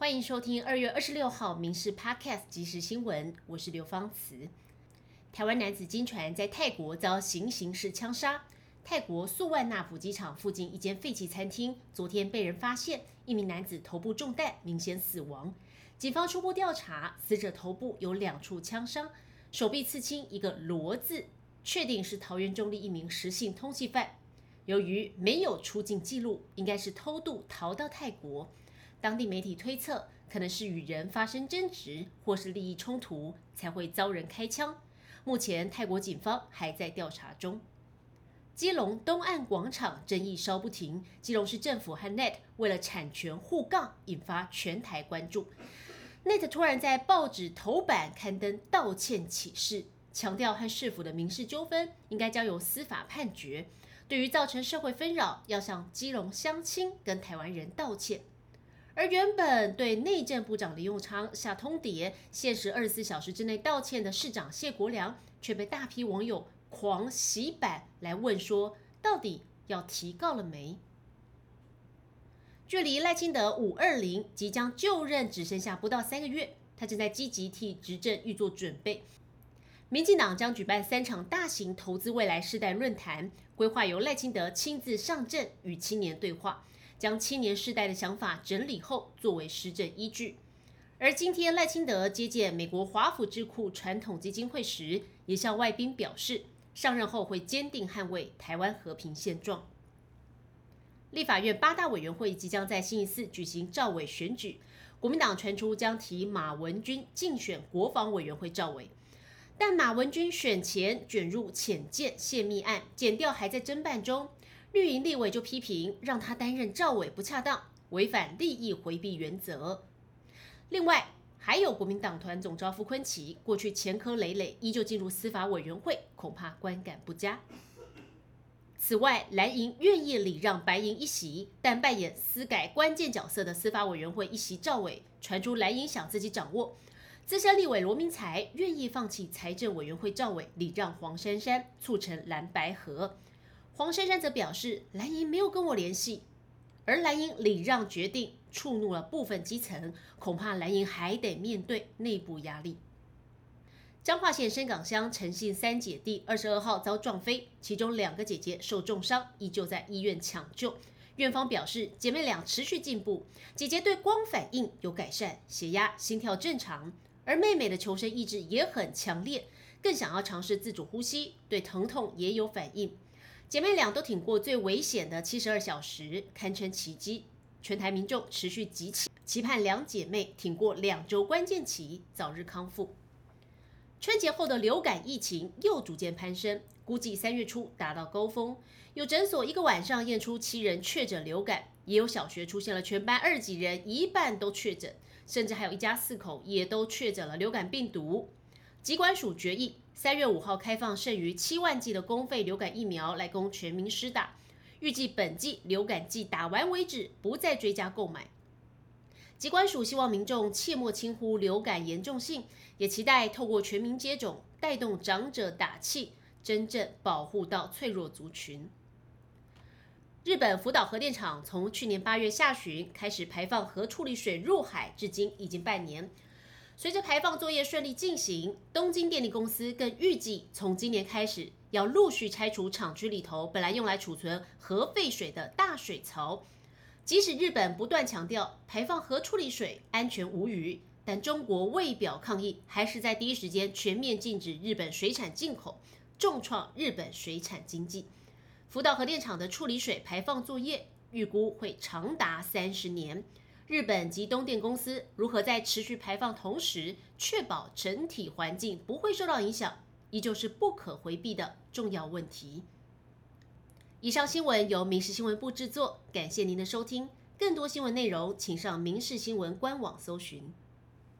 [0.00, 4.48] 欢迎收听二月二十六号《民事 Podcast》即时新闻，我是刘芳慈。
[5.30, 8.44] 台湾男子金传在泰国遭行刑式枪杀。
[8.82, 15.54] 泰国素万那普机场附近一间废弃餐厅，昨天被人发现一名男子头部中弹，明显死亡。
[15.98, 19.10] 警方初步调查，死者头部有两处枪伤，
[19.52, 21.26] 手臂刺青一个“罗”字，
[21.62, 24.16] 确定是桃园中立一名实性通缉犯。
[24.64, 28.50] 由于没有出境记录，应该是偷渡逃到泰国。
[29.00, 34.76] 当地媒体推测，可能是与人发生争执或是利益冲突，才会遭人开枪。
[35.24, 37.60] 目前泰国警方还在调查中。
[38.54, 45.46] 基隆东岸广场争议稍不停，基隆市政府和 Net 为了产权互杠，引发全台关注。
[46.26, 53.66] Net 突然在报纸头版刊登道歉启事，强调和市府的民事纠纷应该交由司法判决。
[54.06, 58.20] 对于造成社会纷扰，要向基隆乡亲跟台湾人道歉。
[59.00, 70.76] 而原本对内政部长林永昌下通牒，限时二十四小时之内道歉的市长谢国良，却被大批网友狂洗版来问说，到底要提告了没？
[72.68, 79.04] 距离赖清德五二零即将就任只剩下不到三个月，他正在积极替执政预做准备。
[79.88, 86.66] 民进党将举办三场大型投资未来世代论坛，规划由赖清德亲自上阵与青年对话。
[87.00, 90.36] 将青年世代的想法整理后，作为施政依据。
[90.98, 96.42] 而今天赖清德接见美国华府智库传统基金会时，也向外宾表示，
[96.74, 99.66] 上任后会坚定捍卫台湾和平现状。
[101.10, 104.60] 立法院八大委员会即将在星期四举行赵委选举，
[105.00, 108.90] 国民党传出将提马文君竞选国防委员会赵委，
[109.56, 114.28] 但马文君选前卷入浅见泄密案，检调还在侦办中。
[114.72, 119.84] 绿营立委就批评让他担任赵委不恰当，违反利益回避原则。
[120.68, 127.40] 另外，还有国民党团总召傅昆奇，过去前科累累，依旧进入司法委员会，恐怕观感不佳。
[128.78, 136.76] 此外，蓝营愿意礼让白银一席，但扮演司改关键角色的司法委员会一席赵委，传出蓝营想自己掌握。
[137.26, 143.16] 资深立委罗明才愿意放弃财政委员会赵委，礼让黄珊珊，促成蓝白合。
[143.80, 146.20] 黄珊珊则表示，蓝营没有跟我联系，
[146.84, 152.76] 而蓝营礼让决定触怒了部分基层，恐怕蓝营还得面对内部压力。
[154.04, 160.76] 彰化县深港乡陈姓三姐弟二十二号遭撞飞，其中两个姐姐受重伤，依旧在医院抢救。
[161.16, 163.24] 院方表示，姐妹俩持续进步，
[163.54, 166.92] 姐姐对光反应有改善，血压、心跳正常，
[167.24, 169.46] 而妹妹的求生意志也很强烈，
[169.82, 172.94] 更想要尝试自主呼吸，对疼痛也有反应。
[173.50, 177.24] 姐妹俩都挺过最危险的七十二小时，堪称奇迹。
[177.60, 182.94] 全台民众持续集齐，期盼两姐妹挺过两周关键期，早日康复。
[184.00, 188.56] 春节后的流感疫情又逐渐攀升，估计三月初达到高峰。
[188.94, 194.94] 有诊所一个晚上验出七人确诊流感，也有小学出现了全班二几人一半都确诊，
[195.26, 198.30] 甚至还有一家四口也都确诊了流感病毒。
[198.80, 204.34] 疾管署决议，三月五号开放剩余七万剂的公费流感疫苗来供全民施打，
[204.78, 208.30] 预计本季流感季打完为止，不再追加购买。
[209.36, 212.44] 疾管署希望民众切莫轻忽流感严重性，
[212.78, 216.12] 也期待透过全民接种，带动长者打气，
[216.42, 218.70] 真正保护到脆弱族群。
[220.24, 226.08] 日本福岛核电厂从去年八月下旬开始排放核处理水入海，至今已经半年。
[226.80, 236.46] 随着排放作业顺利进行，东京电力公司更预计从今年开始要陆续拆除厂区里头本来用来储存核废水的大水槽。
[237.04, 245.78] 即使日本不断强调排放核处理水安全无虞，但中国为表抗议，还是在第一时间全面禁止日本水产进口，
[246.18, 248.06] 重创日本水产经济。
[248.70, 253.22] 福岛核电厂的处理水排放作业预估会长达三十年。
[253.70, 259.72] 日本及东电公司如何在持续排放同时，确保整体环境不会受到影响，
[260.10, 262.64] 依旧是不可回避的重要问题。
[264.00, 267.08] 以上新闻由民事新闻部制作，感谢您的收听。
[267.38, 270.52] 更多新闻内容，请上民事新闻官网搜寻。